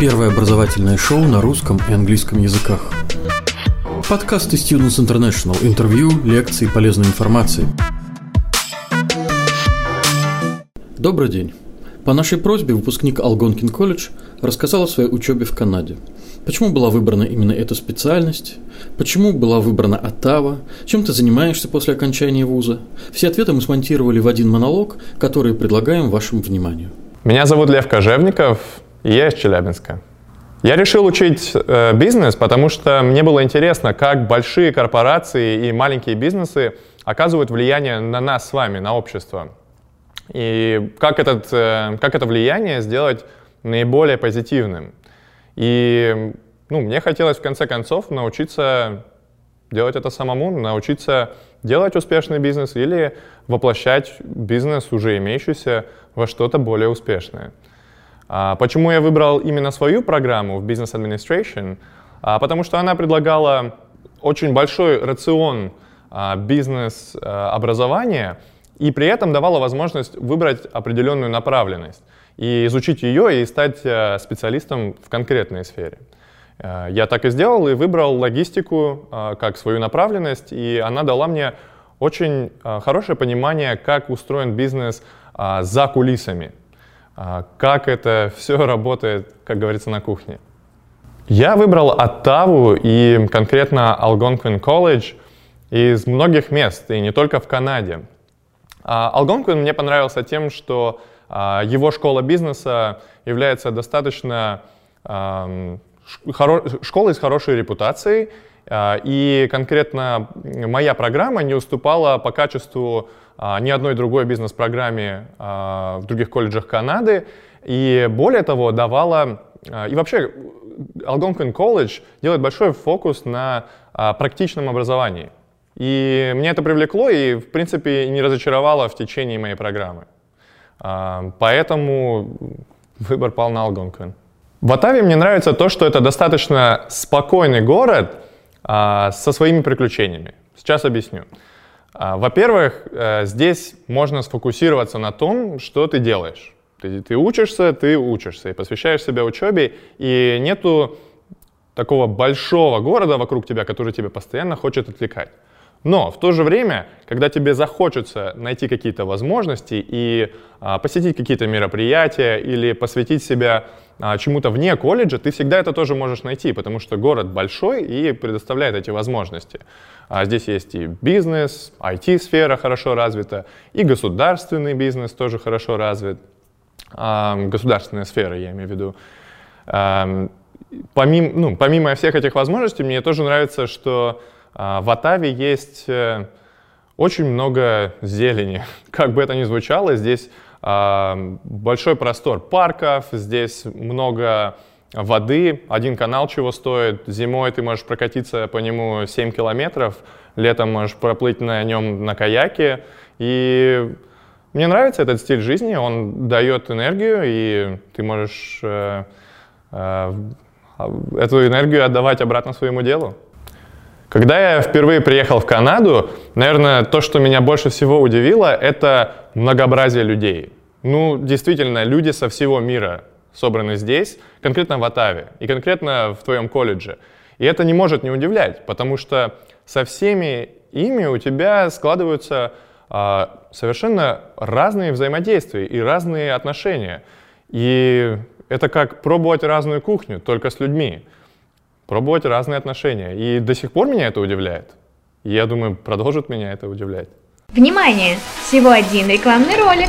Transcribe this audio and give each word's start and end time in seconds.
Первое 0.00 0.28
образовательное 0.28 0.96
шоу 0.96 1.18
на 1.18 1.42
русском 1.42 1.78
и 1.86 1.92
английском 1.92 2.38
языках. 2.38 2.90
Подкасты 4.08 4.56
Students 4.56 4.98
International. 4.98 5.54
Интервью, 5.62 6.10
лекции, 6.24 6.70
полезной 6.72 7.04
информации. 7.04 7.66
Добрый 10.96 11.28
день. 11.28 11.52
По 12.06 12.14
нашей 12.14 12.38
просьбе 12.38 12.72
выпускник 12.72 13.20
Алгонкин 13.20 13.68
колледж 13.68 14.08
рассказал 14.40 14.84
о 14.84 14.88
своей 14.88 15.10
учебе 15.10 15.44
в 15.44 15.54
Канаде. 15.54 15.98
Почему 16.46 16.70
была 16.70 16.88
выбрана 16.88 17.24
именно 17.24 17.52
эта 17.52 17.74
специальность? 17.74 18.56
Почему 18.96 19.34
была 19.34 19.60
выбрана 19.60 19.98
Оттава? 19.98 20.60
Чем 20.86 21.04
ты 21.04 21.12
занимаешься 21.12 21.68
после 21.68 21.92
окончания 21.92 22.46
вуза? 22.46 22.78
Все 23.12 23.28
ответы 23.28 23.52
мы 23.52 23.60
смонтировали 23.60 24.18
в 24.18 24.28
один 24.28 24.48
монолог, 24.48 24.96
который 25.18 25.52
предлагаем 25.52 26.08
вашему 26.08 26.40
вниманию. 26.40 26.88
Меня 27.22 27.44
зовут 27.44 27.68
Лев 27.68 27.86
Кожевников, 27.86 28.60
я 29.02 29.28
из 29.28 29.34
Челябинска. 29.34 30.00
Я 30.62 30.76
решил 30.76 31.06
учить 31.06 31.52
э, 31.54 31.92
бизнес, 31.94 32.36
потому 32.36 32.68
что 32.68 33.00
мне 33.02 33.22
было 33.22 33.42
интересно, 33.42 33.94
как 33.94 34.26
большие 34.26 34.72
корпорации 34.72 35.68
и 35.68 35.72
маленькие 35.72 36.14
бизнесы 36.16 36.74
оказывают 37.04 37.50
влияние 37.50 38.00
на 38.00 38.20
нас 38.20 38.48
с 38.48 38.52
вами, 38.52 38.78
на 38.78 38.94
общество. 38.94 39.54
И 40.32 40.94
как, 40.98 41.18
этот, 41.18 41.48
э, 41.50 41.96
как 41.98 42.14
это 42.14 42.26
влияние 42.26 42.82
сделать 42.82 43.24
наиболее 43.62 44.18
позитивным. 44.18 44.92
И 45.56 46.32
ну, 46.68 46.80
мне 46.80 47.00
хотелось 47.00 47.38
в 47.38 47.42
конце 47.42 47.66
концов 47.66 48.10
научиться 48.10 49.04
делать 49.70 49.96
это 49.96 50.10
самому, 50.10 50.50
научиться 50.58 51.32
делать 51.62 51.96
успешный 51.96 52.38
бизнес 52.38 52.76
или 52.76 53.16
воплощать 53.48 54.14
бизнес, 54.20 54.92
уже 54.92 55.16
имеющийся, 55.16 55.86
во 56.14 56.26
что-то 56.26 56.58
более 56.58 56.88
успешное. 56.88 57.52
А 58.32 58.54
почему 58.54 58.92
я 58.92 59.00
выбрал 59.00 59.40
именно 59.40 59.72
свою 59.72 60.02
программу 60.02 60.60
в 60.60 60.64
Business 60.64 60.94
Administration? 60.94 61.78
А 62.22 62.38
потому 62.38 62.62
что 62.62 62.78
она 62.78 62.94
предлагала 62.94 63.74
очень 64.20 64.52
большой 64.52 65.04
рацион 65.04 65.72
а, 66.12 66.36
бизнес-образования 66.36 68.38
и 68.78 68.92
при 68.92 69.08
этом 69.08 69.32
давала 69.32 69.58
возможность 69.58 70.16
выбрать 70.16 70.64
определенную 70.66 71.28
направленность 71.28 72.04
и 72.36 72.66
изучить 72.66 73.02
ее 73.02 73.42
и 73.42 73.46
стать 73.46 73.80
э, 73.82 74.16
специалистом 74.20 74.94
в 75.04 75.08
конкретной 75.08 75.64
сфере. 75.64 75.98
Э, 76.58 76.86
я 76.88 77.08
так 77.08 77.24
и 77.24 77.30
сделал 77.30 77.66
и 77.66 77.74
выбрал 77.74 78.14
логистику 78.14 79.08
э, 79.10 79.34
как 79.40 79.56
свою 79.56 79.80
направленность, 79.80 80.52
и 80.52 80.78
она 80.78 81.02
дала 81.02 81.26
мне 81.26 81.54
очень 81.98 82.52
хорошее 82.62 83.16
понимание, 83.16 83.76
как 83.76 84.08
устроен 84.08 84.54
бизнес 84.54 85.02
за 85.36 85.88
кулисами. 85.88 86.52
А, 87.22 87.44
как 87.58 87.86
это 87.86 88.32
все 88.34 88.56
работает, 88.56 89.34
как 89.44 89.58
говорится, 89.58 89.90
на 89.90 90.00
кухне. 90.00 90.40
Я 91.28 91.54
выбрал 91.54 91.90
Оттаву 91.90 92.74
и 92.74 93.26
конкретно 93.30 93.94
Algonquin 94.00 94.58
College 94.58 95.16
из 95.68 96.06
многих 96.06 96.50
мест, 96.50 96.90
и 96.90 96.98
не 96.98 97.12
только 97.12 97.38
в 97.38 97.46
Канаде. 97.46 98.06
Algonquin 98.82 99.56
мне 99.56 99.74
понравился 99.74 100.22
тем, 100.22 100.48
что 100.48 101.02
а, 101.28 101.62
его 101.62 101.90
школа 101.90 102.22
бизнеса 102.22 103.02
является 103.26 103.70
достаточно 103.70 104.62
школой 105.04 107.14
с 107.14 107.18
хорошей 107.18 107.54
репутацией, 107.54 108.30
а, 108.66 108.98
и 109.04 109.46
конкретно 109.50 110.28
моя 110.34 110.94
программа 110.94 111.42
не 111.42 111.52
уступала 111.52 112.16
по 112.16 112.30
качеству 112.30 113.10
ни 113.60 113.70
одной 113.70 113.94
другой 113.94 114.26
бизнес-программе 114.26 115.28
а, 115.38 115.98
в 116.00 116.06
других 116.06 116.28
колледжах 116.28 116.66
Канады. 116.66 117.26
И 117.64 118.06
более 118.10 118.42
того, 118.42 118.70
давала... 118.72 119.42
А, 119.70 119.88
и 119.88 119.94
вообще, 119.94 120.30
Algonquin 120.98 121.52
College 121.52 122.02
делает 122.22 122.40
большой 122.40 122.72
фокус 122.72 123.24
на 123.24 123.64
практичном 123.92 124.68
образовании. 124.68 125.30
И 125.76 126.32
мне 126.34 126.50
это 126.50 126.62
привлекло 126.62 127.10
и, 127.10 127.34
в 127.34 127.50
принципе, 127.50 128.08
не 128.08 128.22
разочаровало 128.22 128.88
в 128.88 128.94
течение 128.94 129.38
моей 129.38 129.56
программы. 129.56 130.04
Поэтому 131.38 132.36
выбор 132.98 133.30
пал 133.30 133.50
на 133.50 133.66
Algonquin. 133.66 134.12
В 134.60 134.72
Оттаве 134.72 135.02
мне 135.02 135.16
нравится 135.16 135.52
то, 135.52 135.68
что 135.68 135.86
это 135.86 136.00
достаточно 136.00 136.86
спокойный 136.88 137.60
город 137.60 138.16
со 138.62 139.32
своими 139.32 139.60
приключениями. 139.62 140.34
Сейчас 140.56 140.84
объясню. 140.84 141.24
А, 141.92 142.16
во-первых, 142.16 142.86
э, 142.92 143.26
здесь 143.26 143.74
можно 143.88 144.22
сфокусироваться 144.22 144.98
на 144.98 145.12
том, 145.12 145.58
что 145.58 145.86
ты 145.86 145.98
делаешь. 145.98 146.52
Ты, 146.80 147.02
ты 147.02 147.16
учишься, 147.16 147.72
ты 147.72 147.98
учишься 147.98 148.50
и 148.50 148.52
посвящаешь 148.52 149.02
себя 149.02 149.24
учебе, 149.24 149.74
и 149.98 150.38
нету 150.40 150.98
такого 151.74 152.06
большого 152.06 152.80
города 152.80 153.18
вокруг 153.18 153.46
тебя, 153.46 153.64
который 153.64 153.92
тебя 153.92 154.08
постоянно 154.08 154.56
хочет 154.56 154.88
отвлекать. 154.88 155.30
Но 155.82 156.10
в 156.10 156.20
то 156.20 156.32
же 156.32 156.44
время, 156.44 156.86
когда 157.06 157.28
тебе 157.30 157.54
захочется 157.54 158.34
найти 158.36 158.68
какие-то 158.68 159.06
возможности 159.06 159.82
и 159.86 160.32
а, 160.60 160.78
посетить 160.78 161.16
какие-то 161.16 161.46
мероприятия 161.46 162.36
или 162.36 162.72
посвятить 162.72 163.24
себя 163.24 163.64
а, 163.98 164.18
чему-то 164.18 164.50
вне 164.50 164.76
колледжа, 164.76 165.18
ты 165.18 165.30
всегда 165.30 165.58
это 165.58 165.72
тоже 165.72 165.94
можешь 165.94 166.22
найти, 166.22 166.52
потому 166.52 166.80
что 166.80 166.98
город 166.98 167.28
большой 167.28 167.82
и 167.82 168.12
предоставляет 168.12 168.74
эти 168.74 168.90
возможности. 168.90 169.60
А 170.08 170.26
здесь 170.26 170.48
есть 170.48 170.74
и 170.74 170.86
бизнес, 170.86 171.72
IT-сфера 171.80 172.56
хорошо 172.58 172.94
развита, 172.94 173.46
и 173.72 173.82
государственный 173.82 174.74
бизнес 174.74 175.12
тоже 175.12 175.38
хорошо 175.38 175.78
развит. 175.78 176.18
А, 176.92 177.36
государственная 177.36 178.04
сфера, 178.04 178.36
я 178.36 178.50
имею 178.50 178.68
в 178.68 178.70
виду. 178.70 178.96
А, 179.66 180.28
помимо, 180.92 181.30
ну, 181.32 181.56
помимо 181.56 181.94
всех 181.94 182.14
этих 182.14 182.34
возможностей, 182.34 182.82
мне 182.82 183.00
тоже 183.00 183.22
нравится, 183.22 183.66
что 183.66 184.20
в 184.54 184.90
Атаве 184.90 185.32
есть 185.32 185.84
э, 185.88 186.26
очень 186.96 187.24
много 187.24 187.94
зелени. 188.02 188.64
Как 188.90 189.14
бы 189.14 189.22
это 189.22 189.34
ни 189.34 189.44
звучало, 189.44 189.96
здесь 189.96 190.30
а, 190.62 191.38
большой 191.44 191.96
простор 191.96 192.40
парков, 192.40 193.06
здесь 193.12 193.64
много 193.64 194.56
воды, 194.92 195.62
один 195.68 195.96
канал 195.96 196.28
чего 196.28 196.52
стоит. 196.52 197.02
Зимой 197.06 197.52
ты 197.52 197.62
можешь 197.62 197.84
прокатиться 197.84 198.48
по 198.48 198.58
нему 198.58 199.06
7 199.06 199.32
километров, 199.32 199.98
летом 200.36 200.72
можешь 200.72 200.96
проплыть 200.96 201.40
на 201.40 201.62
нем 201.64 202.04
на 202.04 202.14
каяке. 202.14 202.84
И 203.18 203.94
мне 204.52 204.66
нравится 204.66 205.02
этот 205.02 205.20
стиль 205.20 205.40
жизни, 205.40 205.74
он 205.76 206.28
дает 206.28 206.70
энергию, 206.70 207.22
и 207.24 207.78
ты 207.94 208.02
можешь 208.02 208.60
э, 208.62 209.04
э, 209.70 210.14
эту 211.18 211.46
энергию 211.46 211.84
отдавать 211.84 212.20
обратно 212.20 212.52
своему 212.52 212.82
делу. 212.82 213.14
Когда 214.10 214.56
я 214.56 214.60
впервые 214.60 215.00
приехал 215.00 215.38
в 215.38 215.46
Канаду, 215.46 216.10
наверное, 216.34 216.82
то, 216.82 217.00
что 217.00 217.20
меня 217.20 217.40
больше 217.40 217.70
всего 217.70 218.00
удивило, 218.00 218.52
это 218.52 219.14
многообразие 219.34 220.02
людей. 220.02 220.52
Ну, 220.82 221.16
действительно, 221.16 221.84
люди 221.84 222.10
со 222.10 222.28
всего 222.28 222.58
мира 222.58 223.04
собраны 223.32 223.76
здесь, 223.76 224.18
конкретно 224.42 224.78
в 224.78 224.84
Атаве 224.84 225.28
и 225.38 225.46
конкретно 225.46 226.16
в 226.20 226.24
твоем 226.24 226.48
колледже. 226.48 226.98
И 227.38 227.44
это 227.44 227.62
не 227.62 227.72
может 227.72 228.02
не 228.02 228.10
удивлять, 228.10 228.66
потому 228.66 228.96
что 228.96 229.36
со 229.64 229.84
всеми 229.84 230.48
ими 230.72 231.04
у 231.04 231.16
тебя 231.18 231.70
складываются 231.70 232.52
а, 232.88 233.44
совершенно 233.52 234.22
разные 234.36 234.90
взаимодействия 234.90 235.66
и 235.66 235.78
разные 235.78 236.34
отношения. 236.34 237.04
И 237.48 238.16
это 238.48 238.68
как 238.68 239.02
пробовать 239.02 239.44
разную 239.44 239.80
кухню, 239.80 240.18
только 240.18 240.50
с 240.50 240.58
людьми 240.58 241.04
пробовать 241.90 242.24
разные 242.24 242.56
отношения. 242.56 243.16
И 243.16 243.40
до 243.40 243.52
сих 243.52 243.72
пор 243.72 243.88
меня 243.88 244.06
это 244.06 244.20
удивляет. 244.20 244.70
И 245.24 245.32
я 245.32 245.46
думаю, 245.46 245.74
продолжит 245.74 246.28
меня 246.28 246.52
это 246.52 246.68
удивлять. 246.68 247.08
Внимание! 247.48 248.16
Всего 248.44 248.70
один 248.70 249.08
рекламный 249.08 249.56
ролик. 249.56 249.88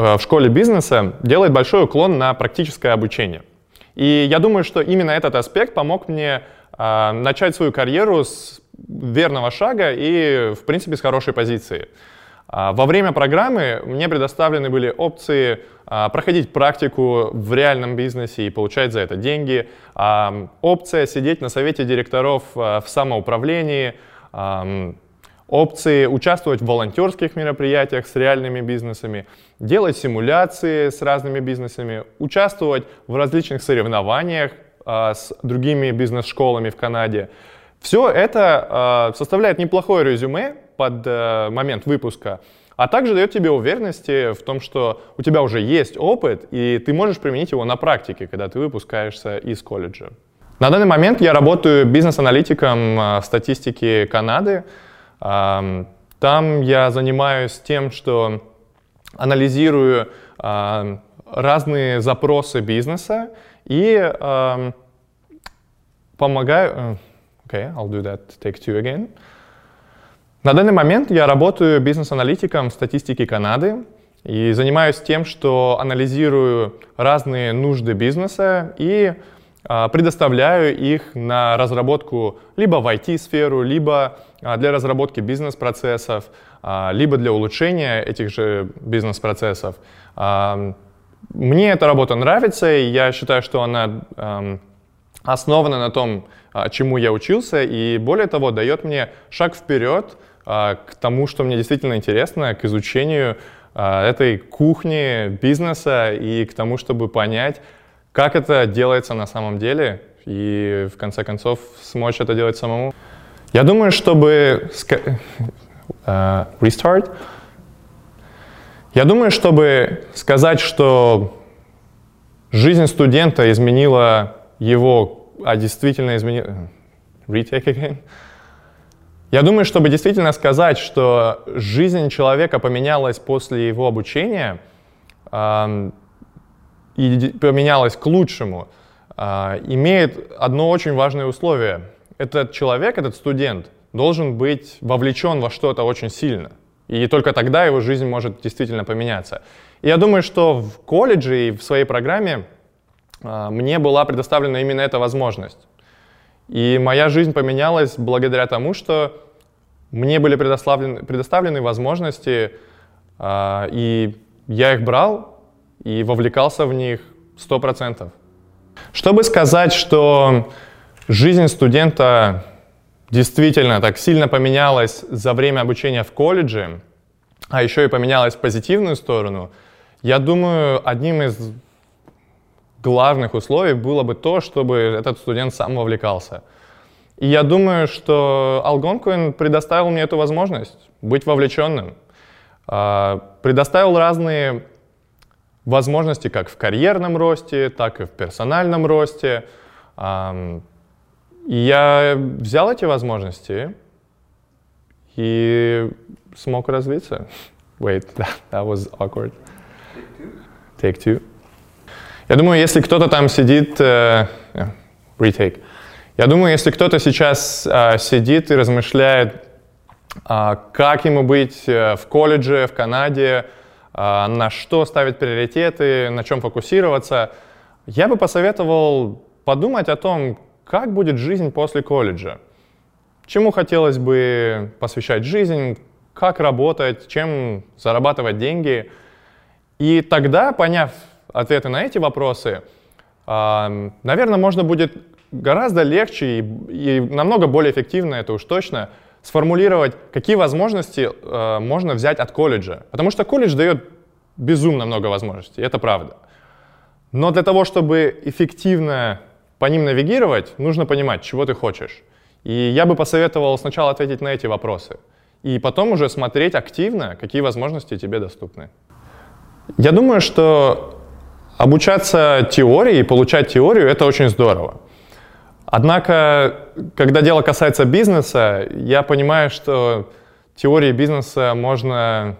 в 0.00 0.20
школе 0.20 0.48
бизнеса 0.48 1.14
делает 1.22 1.52
большой 1.52 1.84
уклон 1.84 2.18
на 2.18 2.32
практическое 2.34 2.92
обучение. 2.92 3.42
И 3.94 4.26
я 4.30 4.38
думаю, 4.38 4.64
что 4.64 4.80
именно 4.80 5.10
этот 5.10 5.34
аспект 5.34 5.74
помог 5.74 6.08
мне 6.08 6.42
э, 6.78 7.12
начать 7.12 7.54
свою 7.54 7.72
карьеру 7.72 8.24
с 8.24 8.60
верного 8.88 9.50
шага 9.50 9.92
и, 9.92 10.54
в 10.54 10.64
принципе, 10.64 10.96
с 10.96 11.00
хорошей 11.00 11.32
позиции. 11.32 11.88
А, 12.52 12.72
во 12.72 12.86
время 12.86 13.12
программы 13.12 13.80
мне 13.84 14.08
предоставлены 14.08 14.70
были 14.70 14.92
опции 14.96 15.60
а, 15.86 16.08
проходить 16.08 16.52
практику 16.52 17.30
в 17.32 17.54
реальном 17.54 17.94
бизнесе 17.94 18.46
и 18.46 18.50
получать 18.50 18.92
за 18.92 19.00
это 19.00 19.16
деньги, 19.16 19.68
а, 19.94 20.48
опция 20.60 21.06
сидеть 21.06 21.40
на 21.40 21.48
совете 21.48 21.84
директоров 21.84 22.42
в 22.54 22.84
самоуправлении, 22.86 23.94
опции 25.50 26.06
участвовать 26.06 26.62
в 26.62 26.66
волонтерских 26.66 27.36
мероприятиях 27.36 28.06
с 28.06 28.16
реальными 28.16 28.60
бизнесами, 28.60 29.26
делать 29.58 29.96
симуляции 29.96 30.88
с 30.88 31.02
разными 31.02 31.40
бизнесами, 31.40 32.04
участвовать 32.18 32.84
в 33.06 33.16
различных 33.16 33.62
соревнованиях 33.62 34.52
с 34.86 35.32
другими 35.42 35.90
бизнес-школами 35.90 36.70
в 36.70 36.76
Канаде. 36.76 37.28
Все 37.80 38.08
это 38.08 39.12
составляет 39.16 39.58
неплохое 39.58 40.04
резюме 40.04 40.54
под 40.76 41.06
э, 41.06 41.50
момент 41.50 41.84
выпуска, 41.84 42.40
а 42.76 42.88
также 42.88 43.14
дает 43.14 43.30
тебе 43.30 43.50
уверенности 43.50 44.32
в 44.32 44.42
том, 44.42 44.60
что 44.60 45.02
у 45.18 45.22
тебя 45.22 45.42
уже 45.42 45.60
есть 45.60 45.98
опыт, 45.98 46.46
и 46.50 46.78
ты 46.78 46.94
можешь 46.94 47.18
применить 47.18 47.52
его 47.52 47.64
на 47.66 47.76
практике, 47.76 48.26
когда 48.26 48.48
ты 48.48 48.58
выпускаешься 48.58 49.36
из 49.36 49.62
колледжа. 49.62 50.08
На 50.58 50.70
данный 50.70 50.86
момент 50.86 51.20
я 51.20 51.34
работаю 51.34 51.84
бизнес-аналитиком 51.86 52.96
в 52.96 53.22
статистике 53.24 54.06
Канады. 54.06 54.64
Там 55.20 56.60
я 56.62 56.90
занимаюсь 56.90 57.60
тем, 57.64 57.90
что 57.90 58.42
анализирую 59.16 60.08
э, 60.42 60.98
разные 61.26 62.00
запросы 62.00 62.60
бизнеса 62.60 63.30
и 63.66 64.12
помогаю... 66.16 66.98
Okay, 67.46 67.74
I'll 67.74 67.88
do 67.88 68.02
that. 68.02 68.20
Take 68.40 68.60
two 68.60 68.80
again. 68.80 69.10
На 70.42 70.54
данный 70.54 70.72
момент 70.72 71.10
я 71.10 71.26
работаю 71.26 71.80
бизнес-аналитиком 71.80 72.70
в 72.70 72.72
статистике 72.72 73.26
Канады 73.26 73.84
и 74.24 74.52
занимаюсь 74.52 74.98
тем, 75.00 75.26
что 75.26 75.78
анализирую 75.80 76.76
разные 76.96 77.52
нужды 77.52 77.92
бизнеса 77.92 78.74
и 78.78 79.14
а, 79.64 79.88
предоставляю 79.88 80.74
их 80.76 81.14
на 81.14 81.58
разработку 81.58 82.38
либо 82.56 82.76
в 82.76 82.86
IT-сферу, 82.86 83.62
либо 83.62 84.04
а, 84.06 84.20
для 84.40 84.72
разработки 84.72 85.20
бизнес-процессов, 85.20 86.24
а, 86.62 86.90
либо 86.92 87.16
для 87.16 87.32
улучшения 87.32 88.02
этих 88.02 88.30
же 88.30 88.70
бизнес-процессов. 88.80 89.76
Мне 91.34 91.70
эта 91.70 91.86
работа 91.86 92.14
нравится, 92.16 92.74
и 92.74 92.86
я 92.86 93.12
считаю, 93.12 93.42
что 93.42 93.62
она 93.62 94.02
основана 95.22 95.78
на 95.78 95.90
том, 95.90 96.26
чему 96.70 96.96
я 96.96 97.12
учился, 97.12 97.62
и 97.62 97.98
более 97.98 98.26
того, 98.26 98.50
дает 98.50 98.84
мне 98.84 99.10
шаг 99.28 99.54
вперед 99.54 100.16
а, 100.46 100.74
к 100.74 100.94
тому, 100.94 101.26
что 101.26 101.44
мне 101.44 101.56
действительно 101.56 101.96
интересно, 101.96 102.54
к 102.54 102.64
изучению 102.64 103.36
а, 103.74 104.08
этой 104.08 104.38
кухни 104.38 105.28
бизнеса 105.28 106.12
и 106.12 106.44
к 106.44 106.54
тому, 106.54 106.76
чтобы 106.76 107.08
понять, 107.08 107.60
как 108.12 108.34
это 108.34 108.66
делается 108.66 109.14
на 109.14 109.26
самом 109.26 109.58
деле 109.58 110.02
и 110.26 110.88
в 110.92 110.96
конце 110.96 111.22
концов 111.24 111.60
смочь 111.80 112.20
это 112.20 112.34
делать 112.34 112.56
самому. 112.56 112.92
Я 113.52 113.64
думаю, 113.64 113.92
чтобы... 113.92 114.70
Uh, 116.06 116.46
restart. 116.60 117.10
Я 118.94 119.04
думаю, 119.04 119.30
чтобы 119.30 120.04
сказать, 120.14 120.60
что 120.60 121.36
жизнь 122.52 122.86
студента 122.86 123.50
изменила 123.50 124.36
его, 124.58 125.30
а 125.44 125.56
действительно 125.56 126.16
изменила... 126.16 126.68
Retake 127.26 127.64
again. 127.64 127.96
Я 129.30 129.42
думаю, 129.42 129.64
чтобы 129.64 129.88
действительно 129.88 130.32
сказать, 130.32 130.78
что 130.78 131.44
жизнь 131.46 132.08
человека 132.08 132.58
поменялась 132.58 133.20
после 133.20 133.68
его 133.68 133.86
обучения 133.86 134.58
э, 135.30 135.90
и 136.96 137.32
поменялась 137.40 137.94
к 137.94 138.04
лучшему, 138.06 138.66
э, 139.16 139.60
имеет 139.68 140.32
одно 140.36 140.68
очень 140.68 140.94
важное 140.94 141.26
условие. 141.26 141.82
Этот 142.20 142.52
человек, 142.52 142.98
этот 142.98 143.16
студент 143.16 143.70
должен 143.94 144.36
быть 144.36 144.76
вовлечен 144.82 145.40
во 145.40 145.48
что-то 145.48 145.84
очень 145.84 146.10
сильно. 146.10 146.52
И 146.86 147.06
только 147.06 147.32
тогда 147.32 147.64
его 147.64 147.80
жизнь 147.80 148.04
может 148.04 148.42
действительно 148.42 148.84
поменяться. 148.84 149.40
И 149.80 149.88
я 149.88 149.96
думаю, 149.96 150.22
что 150.22 150.60
в 150.60 150.80
колледже 150.84 151.48
и 151.48 151.50
в 151.50 151.62
своей 151.62 151.84
программе 151.84 152.44
э, 153.22 153.48
мне 153.48 153.78
была 153.78 154.04
предоставлена 154.04 154.60
именно 154.60 154.82
эта 154.82 154.98
возможность. 154.98 155.66
И 156.48 156.78
моя 156.78 157.08
жизнь 157.08 157.32
поменялась 157.32 157.94
благодаря 157.96 158.46
тому, 158.46 158.74
что 158.74 159.26
мне 159.90 160.18
были 160.18 160.36
предоставлены, 160.36 161.02
предоставлены 161.02 161.62
возможности, 161.62 162.52
э, 163.18 163.68
и 163.72 164.14
я 164.46 164.74
их 164.74 164.82
брал 164.82 165.40
и 165.84 166.02
вовлекался 166.02 166.66
в 166.66 166.74
них 166.74 167.00
100%. 167.38 168.10
Чтобы 168.92 169.24
сказать, 169.24 169.72
что 169.72 170.50
жизнь 171.10 171.48
студента 171.48 172.44
действительно 173.10 173.80
так 173.80 173.98
сильно 173.98 174.28
поменялась 174.28 175.04
за 175.10 175.34
время 175.34 175.60
обучения 175.62 176.04
в 176.04 176.12
колледже, 176.12 176.80
а 177.48 177.62
еще 177.64 177.84
и 177.84 177.88
поменялась 177.88 178.36
в 178.36 178.38
позитивную 178.38 178.94
сторону, 178.94 179.50
я 180.02 180.20
думаю, 180.20 180.80
одним 180.88 181.20
из 181.22 181.52
главных 182.80 183.34
условий 183.34 183.74
было 183.74 184.04
бы 184.04 184.14
то, 184.14 184.40
чтобы 184.40 184.76
этот 184.76 185.18
студент 185.18 185.52
сам 185.52 185.74
вовлекался. 185.74 186.42
И 187.18 187.26
я 187.26 187.42
думаю, 187.42 187.88
что 187.88 188.62
Algonquin 188.64 189.32
предоставил 189.32 189.90
мне 189.90 190.02
эту 190.02 190.16
возможность 190.16 190.88
быть 191.02 191.26
вовлеченным. 191.26 191.94
А, 192.66 193.18
предоставил 193.42 193.98
разные 193.98 194.64
возможности 195.64 196.28
как 196.28 196.48
в 196.48 196.56
карьерном 196.56 197.16
росте, 197.16 197.68
так 197.68 198.00
и 198.00 198.04
в 198.04 198.10
персональном 198.10 198.86
росте. 198.86 199.44
Я 201.52 202.14
взял 202.16 202.70
эти 202.70 202.84
возможности 202.84 203.74
и 205.16 205.90
смог 206.36 206.68
развиться. 206.68 207.26
Wait, 207.80 208.06
that, 208.16 208.28
that 208.52 208.64
was 208.64 208.88
awkward. 209.00 209.32
Take 210.80 210.98
two. 210.98 211.20
Я 212.28 212.36
думаю, 212.36 212.60
если 212.60 212.80
кто-то 212.80 213.08
там 213.08 213.28
сидит... 213.28 213.80
Uh, 213.80 214.28
retake. 215.18 215.60
Я 216.16 216.28
думаю, 216.28 216.52
если 216.52 216.70
кто-то 216.70 217.00
сейчас 217.00 217.66
uh, 217.66 217.98
сидит 217.98 218.52
и 218.52 218.54
размышляет, 218.54 219.44
uh, 220.26 220.56
как 220.72 221.04
ему 221.04 221.24
быть 221.24 221.64
uh, 221.66 221.96
в 221.96 222.06
колледже, 222.06 222.68
в 222.68 222.74
Канаде, 222.74 223.46
uh, 223.92 224.28
на 224.28 224.50
что 224.50 224.84
ставить 224.84 225.18
приоритеты, 225.18 226.10
на 226.10 226.22
чем 226.22 226.40
фокусироваться, 226.40 227.32
я 227.86 228.06
бы 228.06 228.16
посоветовал 228.16 229.24
подумать 229.44 229.88
о 229.88 229.96
том, 229.96 230.38
как 230.70 230.94
будет 230.94 231.18
жизнь 231.18 231.50
после 231.50 231.82
колледжа. 231.82 232.38
Чему 233.26 233.50
хотелось 233.50 233.98
бы 233.98 234.70
посвящать 234.78 235.24
жизнь, 235.24 235.76
как 236.14 236.38
работать, 236.38 237.08
чем 237.08 237.64
зарабатывать 237.76 238.38
деньги. 238.38 238.88
И 239.80 240.00
тогда, 240.00 240.52
поняв 240.52 240.92
ответы 241.32 241.68
на 241.70 241.82
эти 241.82 241.98
вопросы, 241.98 242.62
наверное, 243.26 244.36
можно 244.36 244.62
будет 244.62 244.96
гораздо 245.32 245.82
легче 245.82 246.38
и, 246.38 247.00
намного 247.00 247.48
более 247.48 247.72
эффективно, 247.72 248.14
это 248.14 248.32
уж 248.32 248.44
точно, 248.44 248.90
сформулировать, 249.22 249.96
какие 250.12 250.36
возможности 250.36 251.10
э, 251.10 251.58
можно 251.58 251.94
взять 251.94 252.20
от 252.20 252.30
колледжа. 252.30 252.84
Потому 252.92 253.10
что 253.10 253.24
колледж 253.24 253.54
дает 253.54 253.90
безумно 254.36 254.86
много 254.86 255.08
возможностей, 255.08 255.62
это 255.62 255.80
правда. 255.80 256.16
Но 257.10 257.32
для 257.32 257.42
того, 257.42 257.64
чтобы 257.64 258.20
эффективно 258.24 259.20
по 259.60 259.66
ним 259.66 259.84
навигировать, 259.84 260.58
нужно 260.58 260.86
понимать, 260.86 261.22
чего 261.22 261.44
ты 261.44 261.54
хочешь. 261.54 262.02
И 262.44 262.52
я 262.52 262.86
бы 262.86 262.96
посоветовал 262.96 263.58
сначала 263.58 263.90
ответить 263.90 264.22
на 264.22 264.28
эти 264.28 264.46
вопросы, 264.46 264.96
и 265.42 265.58
потом 265.58 265.92
уже 265.92 266.08
смотреть 266.08 266.54
активно, 266.54 267.16
какие 267.20 267.42
возможности 267.42 267.98
тебе 267.98 268.20
доступны. 268.20 268.70
Я 269.76 269.92
думаю, 269.92 270.22
что 270.22 270.98
обучаться 271.58 272.48
теории 272.50 273.00
и 273.00 273.02
получать 273.02 273.52
теорию— 273.52 273.86
это 273.90 274.06
очень 274.06 274.30
здорово. 274.30 274.80
Однако, 275.66 276.54
когда 276.96 277.20
дело 277.20 277.42
касается 277.42 277.84
бизнеса, 277.84 278.66
я 278.74 279.02
понимаю, 279.02 279.50
что 279.50 280.10
теории 280.56 280.92
бизнеса 280.92 281.52
можно 281.54 282.36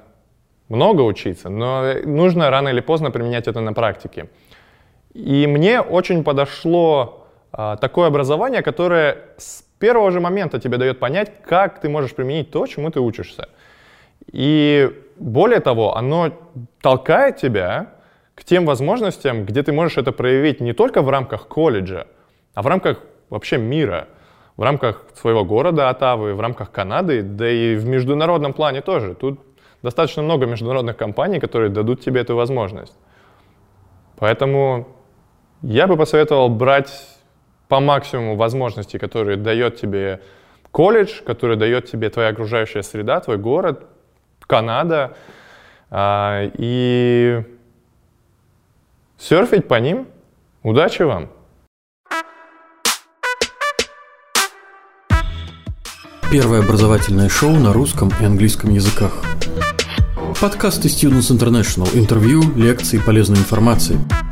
много 0.70 1.02
учиться, 1.02 1.50
но 1.50 1.84
нужно 2.04 2.50
рано 2.50 2.70
или 2.70 2.80
поздно 2.80 3.10
применять 3.10 3.46
это 3.46 3.60
на 3.60 3.74
практике. 3.74 4.28
И 5.12 5.46
мне 5.46 5.80
очень 5.80 6.22
подошло 6.22 7.26
а, 7.52 7.76
такое 7.76 8.08
образование, 8.08 8.62
которое 8.62 9.18
с 9.36 9.64
первого 9.78 10.10
же 10.10 10.20
момента 10.20 10.60
тебе 10.60 10.78
дает 10.78 10.98
понять, 10.98 11.32
как 11.42 11.80
ты 11.80 11.88
можешь 11.88 12.14
применить 12.14 12.50
то, 12.50 12.66
чему 12.66 12.90
ты 12.90 13.00
учишься. 13.00 13.48
И 14.30 14.90
более 15.16 15.60
того, 15.60 15.96
оно 15.96 16.32
толкает 16.80 17.38
тебя 17.38 17.94
к 18.34 18.44
тем 18.44 18.66
возможностям, 18.66 19.44
где 19.44 19.62
ты 19.62 19.72
можешь 19.72 19.98
это 19.98 20.12
проявить 20.12 20.60
не 20.60 20.72
только 20.72 21.02
в 21.02 21.08
рамках 21.08 21.48
колледжа, 21.48 22.06
а 22.54 22.62
в 22.62 22.66
рамках 22.66 23.02
вообще 23.30 23.58
мира, 23.58 24.08
в 24.56 24.62
рамках 24.62 25.04
своего 25.14 25.44
города 25.44 25.88
Оттавы, 25.88 26.34
в 26.34 26.40
рамках 26.40 26.70
Канады, 26.70 27.22
да 27.22 27.50
и 27.50 27.74
в 27.74 27.86
международном 27.86 28.52
плане 28.52 28.82
тоже. 28.82 29.14
Тут 29.14 29.40
достаточно 29.82 30.22
много 30.22 30.46
международных 30.46 30.96
компаний, 30.96 31.40
которые 31.40 31.70
дадут 31.70 32.00
тебе 32.00 32.20
эту 32.20 32.36
возможность. 32.36 32.96
Поэтому 34.18 34.86
я 35.62 35.86
бы 35.86 35.96
посоветовал 35.96 36.48
брать 36.48 36.90
по 37.68 37.80
максимуму 37.80 38.36
возможностей, 38.36 38.98
которые 38.98 39.36
дает 39.36 39.76
тебе 39.76 40.20
колледж, 40.70 41.22
который 41.24 41.56
дает 41.56 41.90
тебе 41.90 42.10
твоя 42.10 42.30
окружающая 42.30 42.82
среда, 42.82 43.20
твой 43.20 43.38
город, 43.38 43.86
Канада, 44.46 45.16
а, 45.90 46.50
и 46.58 47.42
серфить 49.18 49.68
по 49.68 49.74
ним. 49.74 50.08
Удачи 50.62 51.02
вам! 51.02 51.30
Первое 56.32 56.60
образовательное 56.60 57.28
шоу 57.28 57.50
на 57.50 57.72
русском 57.72 58.10
и 58.20 58.24
английском 58.24 58.70
языках. 58.70 59.24
Подкасты 60.40 60.88
Students 60.88 61.36
International. 61.36 61.88
Интервью, 61.98 62.42
лекции, 62.56 62.98
полезной 62.98 63.38
информации– 63.38 63.98